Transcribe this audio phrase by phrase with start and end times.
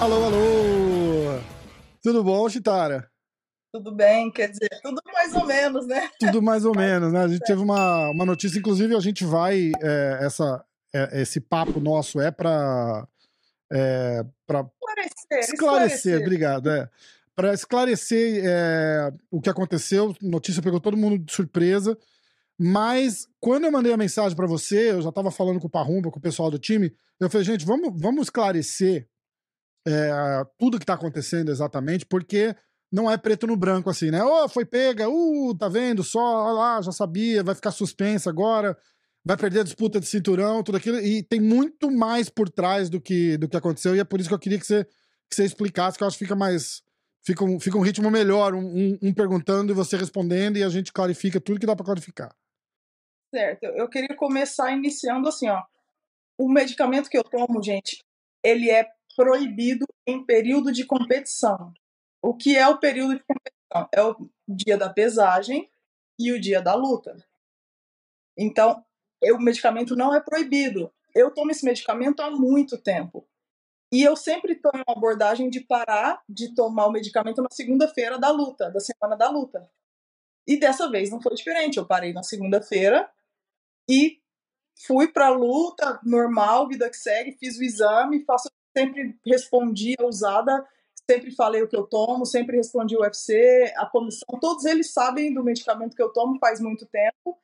[0.00, 1.40] Alô, alô!
[2.02, 3.10] Tudo bom, Chitara?
[3.72, 6.10] Tudo bem, quer dizer, tudo mais ou menos, né?
[6.20, 7.20] Tudo mais ou menos, né?
[7.20, 10.62] A gente teve uma, uma notícia, inclusive a gente vai, é, essa,
[10.94, 13.08] é, esse papo nosso é para
[13.72, 16.90] é, para esclarecer, esclarecer, esclarecer, obrigado, é.
[17.38, 21.96] Para esclarecer é, o que aconteceu, notícia pegou todo mundo de surpresa,
[22.58, 26.10] mas quando eu mandei a mensagem para você, eu já estava falando com o Parrumba,
[26.10, 29.08] com o pessoal do time, eu falei, gente, vamos, vamos esclarecer
[29.86, 30.10] é,
[30.58, 32.56] tudo que está acontecendo exatamente, porque
[32.90, 34.20] não é preto no branco assim, né?
[34.20, 38.76] Oh, foi pega, uh, tá vendo só, lá, já sabia, vai ficar suspensa agora,
[39.24, 43.00] vai perder a disputa de cinturão, tudo aquilo, e tem muito mais por trás do
[43.00, 44.84] que, do que aconteceu, e é por isso que eu queria que você,
[45.30, 46.82] que você explicasse, que eu acho que fica mais.
[47.24, 50.92] Fica um, fica um ritmo melhor, um, um, perguntando e você respondendo, e a gente
[50.92, 52.34] clarifica tudo que dá para clarificar.
[53.34, 55.62] Certo, eu queria começar iniciando assim, ó.
[56.38, 58.02] O medicamento que eu tomo, gente,
[58.42, 61.74] ele é proibido em período de competição.
[62.22, 63.88] O que é o período de competição?
[63.92, 65.68] É o dia da pesagem
[66.18, 67.16] e o dia da luta.
[68.36, 68.84] Então,
[69.22, 70.90] o medicamento não é proibido.
[71.14, 73.27] Eu tomo esse medicamento há muito tempo.
[73.90, 78.30] E eu sempre tomo uma abordagem de parar de tomar o medicamento na segunda-feira da
[78.30, 79.70] luta, da semana da luta.
[80.46, 81.78] E dessa vez não foi diferente.
[81.78, 83.10] Eu parei na segunda-feira
[83.88, 84.20] e
[84.86, 90.06] fui para a luta normal, vida que segue, fiz o exame, faço sempre respondi a
[90.06, 90.64] usada,
[91.10, 95.32] sempre falei o que eu tomo, sempre respondi o UFC, a comissão, todos eles sabem
[95.32, 97.38] do medicamento que eu tomo faz muito tempo.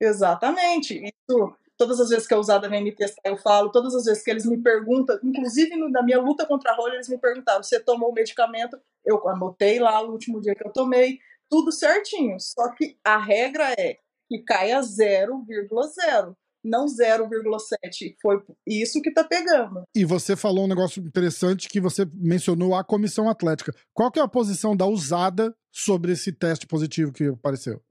[0.01, 1.03] Exatamente.
[1.03, 3.71] Isso Todas as vezes que a usada vem me testar, eu falo.
[3.71, 7.09] Todas as vezes que eles me perguntam, inclusive na minha luta contra a rolha, eles
[7.09, 8.81] me perguntaram: você tomou o medicamento?
[9.05, 11.19] Eu anotei lá o último dia que eu tomei,
[11.51, 12.39] tudo certinho.
[12.39, 18.17] Só que a regra é que caia 0,0 não 0,7.
[18.21, 19.85] Foi isso que tá pegando.
[19.95, 23.75] E você falou um negócio interessante que você mencionou a comissão atlética.
[23.93, 27.83] Qual que é a posição da usada sobre esse teste positivo que apareceu?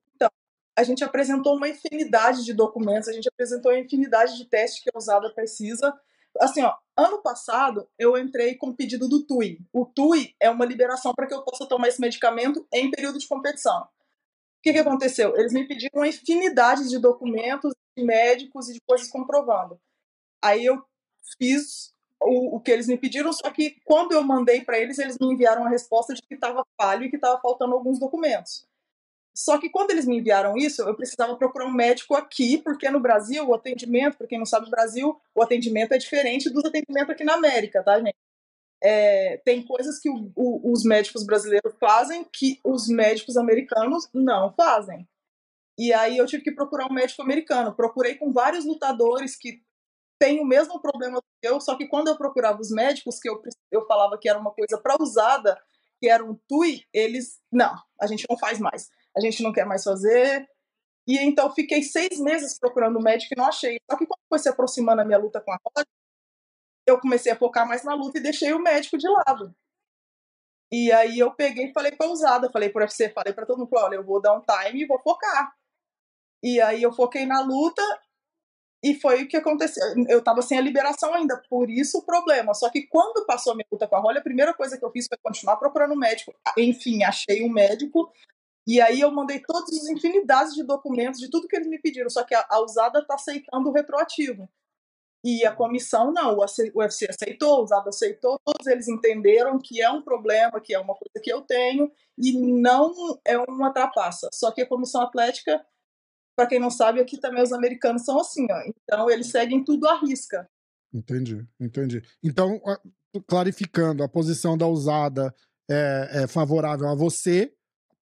[0.75, 4.89] a gente apresentou uma infinidade de documentos, a gente apresentou uma infinidade de testes que
[4.93, 5.93] a usada precisa.
[6.39, 9.59] Assim, ó, ano passado eu entrei com o pedido do TUI.
[9.71, 13.27] O TUI é uma liberação para que eu possa tomar esse medicamento em período de
[13.27, 13.81] competição.
[13.81, 15.37] O que, que aconteceu?
[15.37, 19.79] Eles me pediram uma infinidade de documentos, médicos e de coisas comprovando.
[20.41, 20.83] Aí eu
[21.37, 25.17] fiz o, o que eles me pediram, só que quando eu mandei para eles, eles
[25.19, 28.65] me enviaram a resposta de que estava falho e que estava faltando alguns documentos.
[29.35, 32.99] Só que quando eles me enviaram isso, eu precisava procurar um médico aqui, porque no
[32.99, 37.09] Brasil o atendimento, para quem não sabe, no Brasil o atendimento é diferente dos atendimentos
[37.09, 38.15] aqui na América, tá, gente?
[38.79, 44.53] É, tem coisas que o, o, os médicos brasileiros fazem que os médicos americanos não
[44.53, 45.07] fazem.
[45.77, 47.75] E aí eu tive que procurar um médico americano.
[47.75, 49.61] Procurei com vários lutadores que
[50.19, 53.41] têm o mesmo problema que eu, só que quando eu procurava os médicos, que eu,
[53.71, 55.59] eu falava que era uma coisa para usada,
[55.99, 59.65] que era um TUI, eles, não, a gente não faz mais a gente não quer
[59.65, 60.47] mais fazer.
[61.07, 63.77] E então fiquei seis meses procurando médico e não achei.
[63.89, 65.87] Só que quando foi se aproximando a minha luta com a Roda,
[66.87, 69.53] eu comecei a focar mais na luta e deixei o médico de lado.
[70.71, 73.69] E aí eu peguei e falei pra usada, falei pro UFC, falei para todo mundo,
[73.75, 75.53] olha, eu vou dar um time e vou focar.
[76.43, 77.81] E aí eu foquei na luta
[78.83, 79.81] e foi o que aconteceu.
[80.09, 82.53] Eu tava sem a liberação ainda, por isso o problema.
[82.53, 84.91] Só que quando passou a minha luta com a Rolha, a primeira coisa que eu
[84.91, 86.35] fiz foi continuar procurando um médico.
[86.57, 88.11] Enfim, achei um médico,
[88.67, 92.09] e aí eu mandei todas as infinidades de documentos, de tudo que eles me pediram,
[92.09, 94.49] só que a, a usada está aceitando o retroativo.
[95.25, 99.89] E a comissão não, o UFC aceitou, o Usado aceitou, todos eles entenderam que é
[99.89, 102.93] um problema, que é uma coisa que eu tenho e não
[103.25, 104.27] é uma trapaça.
[104.33, 105.65] Só que a comissão atlética,
[106.35, 108.61] para quem não sabe, aqui também os americanos são assim, ó.
[108.67, 110.49] Então eles seguem tudo à risca.
[110.93, 112.03] Entendi, entendi.
[112.23, 112.61] Então,
[113.27, 115.33] clarificando, a posição da usada
[115.69, 117.53] é, é favorável a você,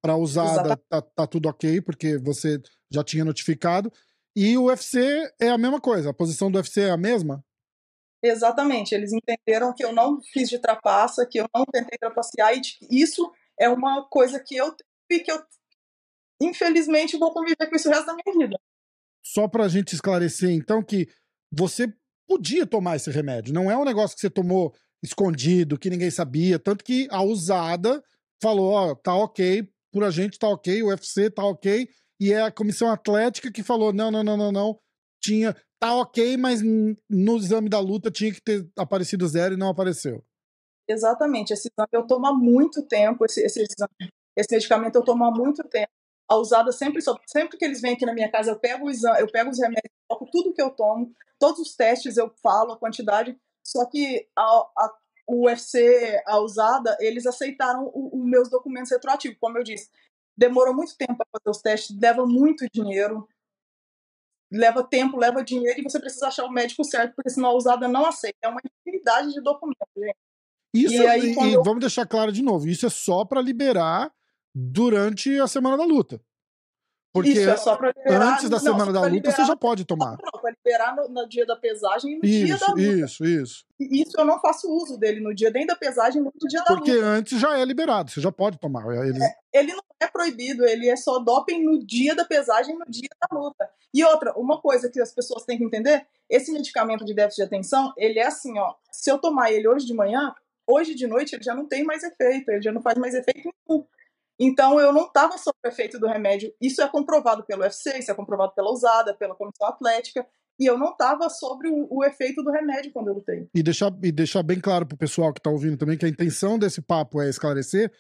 [0.02, 2.62] para usada tá, tá tudo ok, porque você
[2.92, 3.92] já tinha notificado.
[4.36, 5.00] E o UFC
[5.40, 7.44] é a mesma coisa, a posição do UFC é a mesma?
[8.24, 12.62] Exatamente, eles entenderam que eu não fiz de trapaça, que eu não tentei trapacear, e
[13.02, 14.74] isso é uma coisa que eu
[15.10, 15.42] e que eu,
[16.42, 18.60] infelizmente, vou conviver com isso o resto da minha vida.
[19.24, 21.08] Só pra gente esclarecer, então, que
[21.52, 21.94] você
[22.28, 24.74] podia tomar esse remédio, não é um negócio que você tomou
[25.04, 28.04] escondido, que ninguém sabia, tanto que a usada
[28.42, 31.88] falou, ó, tá ok, por a gente tá ok, o UFC tá ok,
[32.22, 34.80] e é a comissão atlética que falou: não, não, não, não, não.
[35.20, 35.56] Tinha.
[35.80, 40.24] Tá ok, mas no exame da luta tinha que ter aparecido zero e não apareceu.
[40.88, 41.52] Exatamente.
[41.52, 43.26] Esse exame eu tomo há muito tempo.
[43.26, 45.92] Esse, esse, exame, esse medicamento eu tomo há muito tempo.
[46.32, 49.20] A usada sempre, sempre que eles vêm aqui na minha casa, eu pego, o exame,
[49.20, 52.80] eu pego os remédios, coloco tudo que eu tomo, todos os testes eu falo a
[52.80, 53.38] quantidade.
[53.66, 54.94] Só que a, a,
[55.28, 59.90] o UFC, a usada, eles aceitaram os meus documentos retroativos, como eu disse
[60.42, 63.28] demorou muito tempo para fazer os testes, leva muito dinheiro,
[64.52, 67.88] leva tempo, leva dinheiro e você precisa achar o médico certo, porque senão a usada
[67.88, 68.38] não aceita.
[68.44, 70.18] É uma infinidade de documentos, gente.
[70.74, 71.64] Isso, e, aí, e eu...
[71.64, 74.12] vamos deixar claro de novo, isso é só para liberar
[74.54, 76.22] durante a semana da luta.
[77.14, 79.56] Porque Isso, é só pra liberar, antes da não, semana da luta liberar, você já
[79.56, 80.12] pode tomar.
[80.12, 82.82] Não, para liberar no, no, dia da pesagem e no isso, dia da luta.
[82.82, 83.66] Isso, isso.
[83.78, 86.68] Isso eu não faço uso dele no dia nem da pesagem nem no dia da
[86.68, 87.04] Porque luta.
[87.04, 88.86] Porque antes já é liberado, você já pode tomar.
[89.06, 89.22] Eles...
[89.22, 93.10] É, ele não é proibido, ele é só doping no dia da pesagem no dia
[93.20, 93.70] da luta.
[93.94, 97.48] E outra, uma coisa que as pessoas têm que entender, esse medicamento de déficit de
[97.48, 100.34] atenção, ele é assim, ó, se eu tomar ele hoje de manhã,
[100.66, 103.50] hoje de noite ele já não tem mais efeito, ele já não faz mais efeito
[103.68, 103.86] nenhum.
[104.44, 106.52] Então eu não estava sob o efeito do remédio.
[106.60, 110.26] Isso é comprovado pelo UFC, isso é comprovado pela usada, pela comissão atlética.
[110.60, 113.48] E eu não estava sobre o, o, efeito do remédio quando eu lutei.
[113.54, 116.58] E deixar, e deixar bem claro pro pessoal que está ouvindo também que a intenção
[116.58, 117.92] desse papo é esclarecer.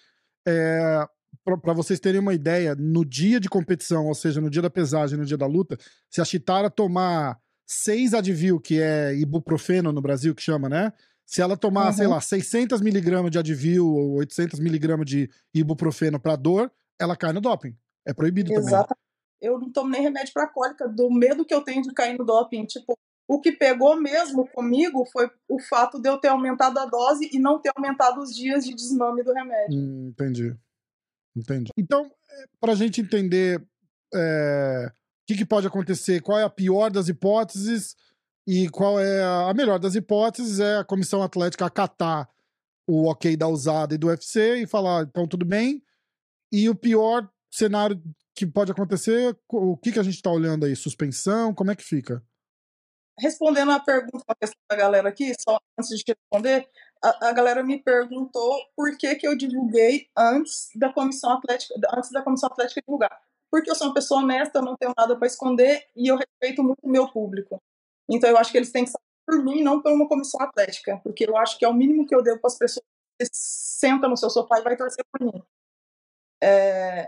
[0.48, 1.06] É,
[1.44, 5.20] para vocês terem uma ideia, no dia de competição, ou seja, no dia da pesagem,
[5.20, 5.78] no dia da luta,
[6.10, 10.92] se a Chitara tomar seis Advil, que é ibuprofeno no Brasil, que chama, né?
[11.31, 11.94] Se ela tomar, uhum.
[11.94, 16.69] sei lá, 600 miligramas de Advil ou 800 miligramas de ibuprofeno para dor,
[17.00, 17.74] ela cai no doping.
[18.06, 18.89] É proibido Exato.
[18.89, 19.01] também.
[19.42, 22.25] Eu não tomo nem remédio para cólica, do medo que eu tenho de cair no
[22.25, 22.66] doping.
[22.66, 22.98] Tipo,
[23.30, 27.39] o que pegou mesmo comigo foi o fato de eu ter aumentado a dose e
[27.39, 29.80] não ter aumentado os dias de desmame do remédio.
[29.80, 30.54] Hum, entendi.
[31.33, 31.72] Entendi.
[31.78, 33.66] Então, é, para a gente entender
[34.13, 34.94] é, o
[35.25, 37.95] que, que pode acontecer, qual é a pior das hipóteses,
[38.48, 40.60] e qual é a melhor das hipóteses?
[40.60, 42.30] É a comissão atlética acatar
[42.88, 45.84] o ok da usada e do UFC e falar, então tudo bem.
[46.52, 48.02] E o pior cenário
[48.34, 50.76] que pode acontecer, o que, que a gente está olhando aí?
[50.76, 51.54] Suspensão?
[51.54, 52.24] Como é que fica?
[53.20, 54.26] Respondendo a pergunta
[54.70, 56.68] da galera aqui, só antes de responder,
[57.04, 62.12] a, a, galera me perguntou por que, que eu divulguei antes da comissão atlética, antes
[62.12, 63.22] da comissão atlética divulgar.
[63.52, 66.64] Porque eu sou uma pessoa honesta, eu não tenho nada para esconder e eu respeito
[66.64, 67.62] muito o meu público.
[68.12, 71.00] Então eu acho que eles têm que saber por mim, não por uma comissão atlética,
[71.04, 72.85] porque eu acho que é o mínimo que eu devo para as pessoas.
[73.21, 75.44] Você senta no seu sofá e vai torcer por mim.
[76.44, 77.07] É...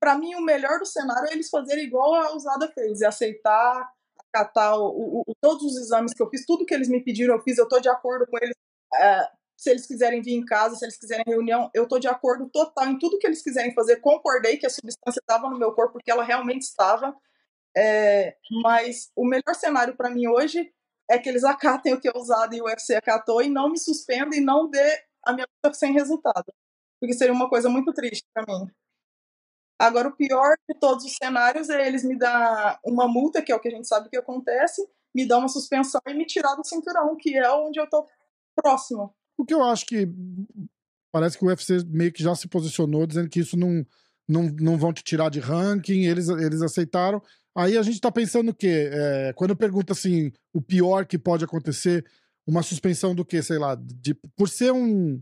[0.00, 3.88] Para mim, o melhor do cenário é eles fazerem igual a usada fez, é aceitar,
[4.28, 7.42] acatar o, o, todos os exames que eu fiz, tudo que eles me pediram, eu
[7.42, 8.54] fiz, eu estou de acordo com eles.
[8.94, 9.30] É...
[9.56, 12.88] se eles quiserem vir em casa, se eles quiserem reunião, eu estou de acordo total
[12.88, 13.96] em tudo que eles quiserem fazer.
[14.00, 17.16] Concordei que a substância estava no meu corpo, porque ela realmente estava.
[17.76, 20.72] É, mas o melhor cenário para mim hoje
[21.10, 23.78] é que eles acatem o que é usado e o UFC acatou e não me
[23.78, 26.52] suspendam e não dê a minha luta sem resultado.
[27.00, 28.70] Porque seria uma coisa muito triste para mim.
[29.78, 33.54] Agora, o pior de todos os cenários é eles me dar uma multa, que é
[33.54, 36.64] o que a gente sabe que acontece, me dar uma suspensão e me tirar do
[36.64, 38.06] cinturão, que é onde eu tô
[38.54, 39.12] próximo.
[39.36, 40.08] O que eu acho que
[41.10, 43.84] parece que o UFC meio que já se posicionou dizendo que isso não,
[44.28, 47.20] não, não vão te tirar de ranking, eles, eles aceitaram.
[47.54, 48.90] Aí a gente tá pensando o quê?
[48.92, 52.04] É, quando pergunta assim, o pior que pode acontecer,
[52.46, 53.42] uma suspensão do quê?
[53.42, 55.20] Sei lá, de, por ser um.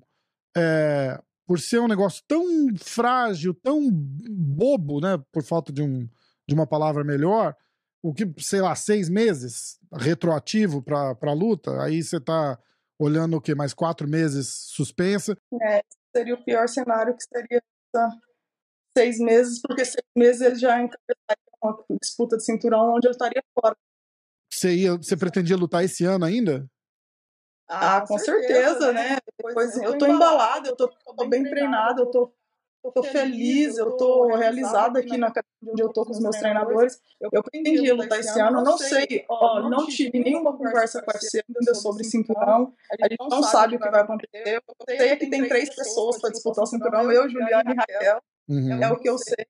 [0.57, 2.45] É, por ser um negócio tão
[2.77, 5.21] frágil, tão bobo, né?
[5.33, 6.09] Por falta de, um,
[6.49, 7.57] de uma palavra melhor,
[8.03, 12.57] o que, sei lá, seis meses retroativo pra, pra luta, aí você tá
[12.99, 13.55] olhando o quê?
[13.55, 15.37] Mais quatro meses suspensa.
[15.61, 15.83] É,
[16.15, 17.63] seria o pior cenário que seria
[18.97, 23.43] seis meses, porque seis meses ele já encabeçaria uma disputa de cinturão onde eu estaria
[23.59, 23.77] fora.
[24.53, 26.67] Você, ia, você pretendia lutar esse ano ainda?
[27.69, 29.19] Ah, com certeza, né?
[29.39, 32.33] Depois eu tô embalada, eu tô, tô bem treinada, eu tô
[32.83, 36.37] eu tô feliz, eu tô realizada aqui na academia onde eu tô com os meus
[36.37, 36.99] treinadores.
[37.21, 41.45] Eu pretendia lutar esse ano, não sei, ó, não tive nenhuma conversa com a UFC
[41.47, 42.73] ainda sobre cinturão.
[42.91, 44.57] A gente não sabe o que vai acontecer.
[44.57, 48.23] Eu sei que tem três pessoas para disputar o cinturão, eu, Juliana e Raquel.
[48.49, 48.83] Uhum.
[48.83, 49.47] É o que eu sei.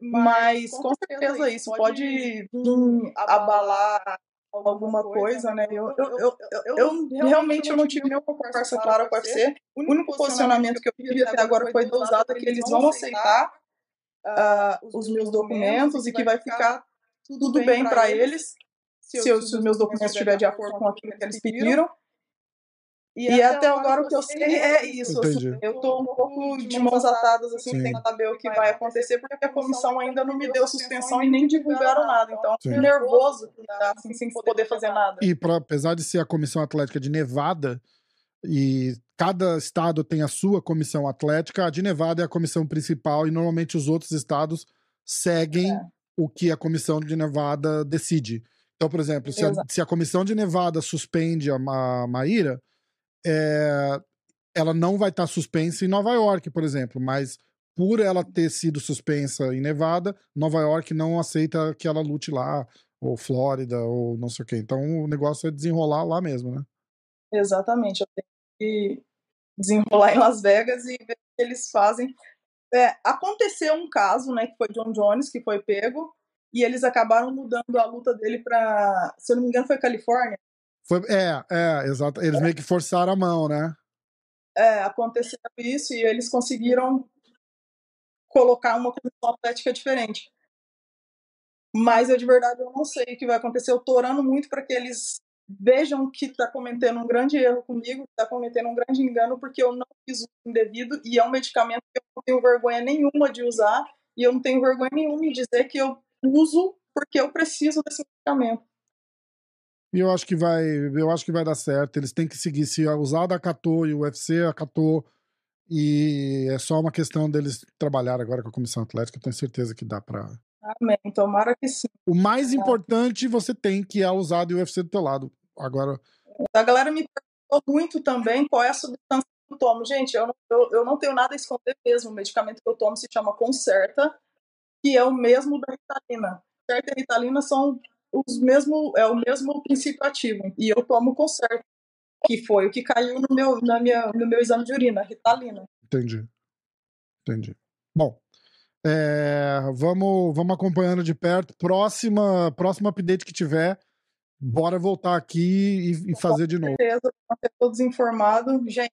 [0.00, 4.20] Mas com certeza isso pode vir abalar
[4.52, 5.66] alguma coisa, né?
[5.70, 6.36] Eu, eu, eu,
[6.76, 9.54] eu, eu realmente eu não tive nenhuma conversa clara com a UFC.
[9.74, 13.52] O único posicionamento que eu tive até agora foi da usada que eles vão aceitar
[14.26, 16.84] uh, os meus documentos e que vai ficar
[17.24, 18.54] tudo bem para eles
[19.00, 21.88] se, se, os meus documentos estiverem de acordo com aquilo que eles pediram.
[23.16, 25.18] E, e até, até agora o que eu sei é isso.
[25.24, 27.80] Assim, eu estou um pouco de mãos atadas, assim, Sim.
[27.80, 31.30] sem saber o que vai acontecer, porque a comissão ainda não me deu suspensão e
[31.30, 32.30] nem divulgaram nada.
[32.30, 32.78] Então, Sim.
[32.78, 33.48] nervoso,
[33.96, 35.18] assim, sem poder fazer nada.
[35.22, 37.80] E pra, apesar de ser a comissão atlética de Nevada,
[38.44, 43.26] e cada estado tem a sua comissão atlética, a de Nevada é a comissão principal,
[43.26, 44.66] e normalmente os outros estados
[45.06, 45.80] seguem é.
[46.18, 48.42] o que a comissão de Nevada decide.
[48.76, 52.60] Então, por exemplo, se a, se a comissão de Nevada suspende a, a Maíra
[53.26, 54.00] é,
[54.54, 57.38] ela não vai estar tá suspensa em Nova York, por exemplo, mas
[57.76, 62.66] por ela ter sido suspensa em Nevada, Nova York não aceita que ela lute lá,
[63.00, 64.56] ou Flórida, ou não sei o quê.
[64.56, 66.62] Então o negócio é desenrolar lá mesmo, né?
[67.32, 68.00] Exatamente.
[68.00, 68.26] Eu tenho
[68.58, 69.02] que
[69.58, 72.14] desenrolar em Las Vegas e ver o que eles fazem.
[72.72, 76.12] É, aconteceu um caso, né, que foi John Jones, que foi pego,
[76.52, 80.38] e eles acabaram mudando a luta dele para, se eu não me engano, foi Califórnia.
[80.88, 82.22] Foi, é, é, exato.
[82.22, 83.74] Eles meio que forçaram a mão, né?
[84.56, 87.08] É, aconteceu isso e eles conseguiram
[88.28, 90.30] colocar uma comissão atlética diferente.
[91.74, 93.70] Mas eu de verdade eu não sei o que vai acontecer.
[93.70, 98.04] Eu tô orando muito para que eles vejam que está cometendo um grande erro comigo,
[98.10, 101.82] está cometendo um grande engano, porque eu não fiz o indevido e é um medicamento
[101.92, 103.84] que eu não tenho vergonha nenhuma de usar
[104.16, 108.02] e eu não tenho vergonha nenhuma de dizer que eu uso porque eu preciso desse
[108.02, 108.64] medicamento.
[109.96, 111.96] E eu acho que vai, eu acho que vai dar certo.
[111.96, 112.66] Eles têm que seguir.
[112.66, 115.02] Se a usada acatou e o UFC acatou,
[115.70, 119.16] e é só uma questão deles trabalhar agora com a comissão atlética.
[119.16, 120.28] Eu tenho certeza que dá para.
[120.62, 120.98] Amém.
[121.14, 121.88] Tomara que sim.
[122.06, 125.32] O mais importante você tem que é a usada e o UFC do teu lado.
[125.58, 125.98] Agora.
[126.54, 129.82] A galera me perguntou muito também qual é a substância que eu tomo.
[129.86, 132.10] Gente, eu não, eu, eu não tenho nada a esconder mesmo.
[132.10, 134.14] O medicamento que eu tomo se chama Concerta,
[134.84, 136.42] que é o mesmo da Ritalina.
[136.70, 137.80] Certa e Ritalina são
[138.12, 140.52] os mesmo, é o mesmo princípio ativo.
[140.58, 141.64] E eu tomo conserto,
[142.26, 145.64] que foi o que caiu no meu, na minha, no meu exame de urina, Ritalina.
[145.84, 146.26] Entendi.
[147.22, 147.56] Entendi.
[147.94, 148.18] Bom,
[148.84, 151.54] é, vamos, vamos acompanhando de perto.
[151.58, 153.78] Próxima, próximo update que tiver,
[154.40, 156.76] bora voltar aqui e, e fazer de novo.
[156.76, 158.60] Com certeza, ter todos informados.
[158.72, 158.92] Gente,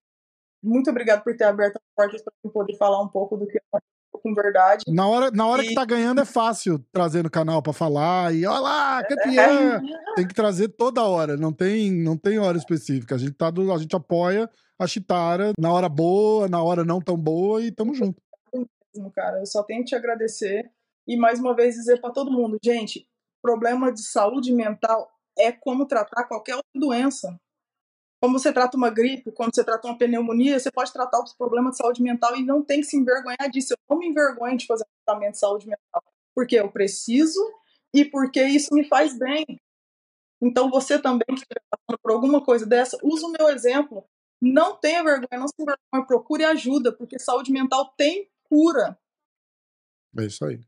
[0.64, 3.58] muito obrigado por ter aberto as portas para eu poder falar um pouco do que
[3.58, 3.93] aconteceu
[4.24, 4.86] com verdade.
[4.88, 5.68] Na hora, na hora e...
[5.68, 9.82] que tá ganhando é fácil trazer no canal para falar e olha lá, campeã.
[9.84, 10.16] É.
[10.16, 13.16] Tem que trazer toda hora, não tem, não tem hora específica.
[13.16, 14.50] A gente tá do, a gente apoia
[14.80, 18.22] a Chitara na hora boa, na hora não tão boa e tamo junto.
[19.14, 20.72] Cara, eu só tenho que te agradecer
[21.08, 23.06] e mais uma vez dizer para todo mundo, gente,
[23.42, 27.38] problema de saúde mental é como tratar qualquer outra doença.
[28.24, 31.72] Como você trata uma gripe, quando você trata uma pneumonia, você pode tratar os problemas
[31.72, 33.74] de saúde mental e não tem que se envergonhar disso.
[33.74, 36.02] Eu não me envergonho de fazer tratamento de saúde mental,
[36.34, 37.38] porque eu preciso
[37.94, 39.46] e porque isso me faz bem.
[40.42, 44.06] Então você também que estiver passando por alguma coisa dessa, usa o meu exemplo.
[44.42, 48.98] Não tenha vergonha, não se envergonhe, procure ajuda, porque saúde mental tem cura.
[50.18, 50.62] É isso aí.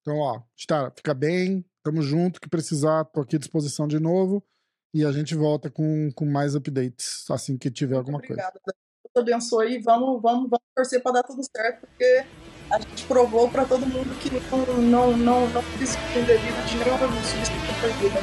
[0.00, 4.44] Então, ó, Stara, fica bem, tamo junto, que precisar, tô aqui à disposição de novo.
[4.92, 8.60] E a gente volta com, com mais updates assim que tiver alguma obrigada.
[8.60, 8.76] coisa.
[9.14, 9.78] Deus abençoe.
[9.80, 12.24] Vamos, vamos, vamos torcer para dar tudo certo, porque
[12.70, 17.54] a gente provou para todo mundo que não, não, não, não, precisa de nenhuma substância
[17.80, 18.20] perdida.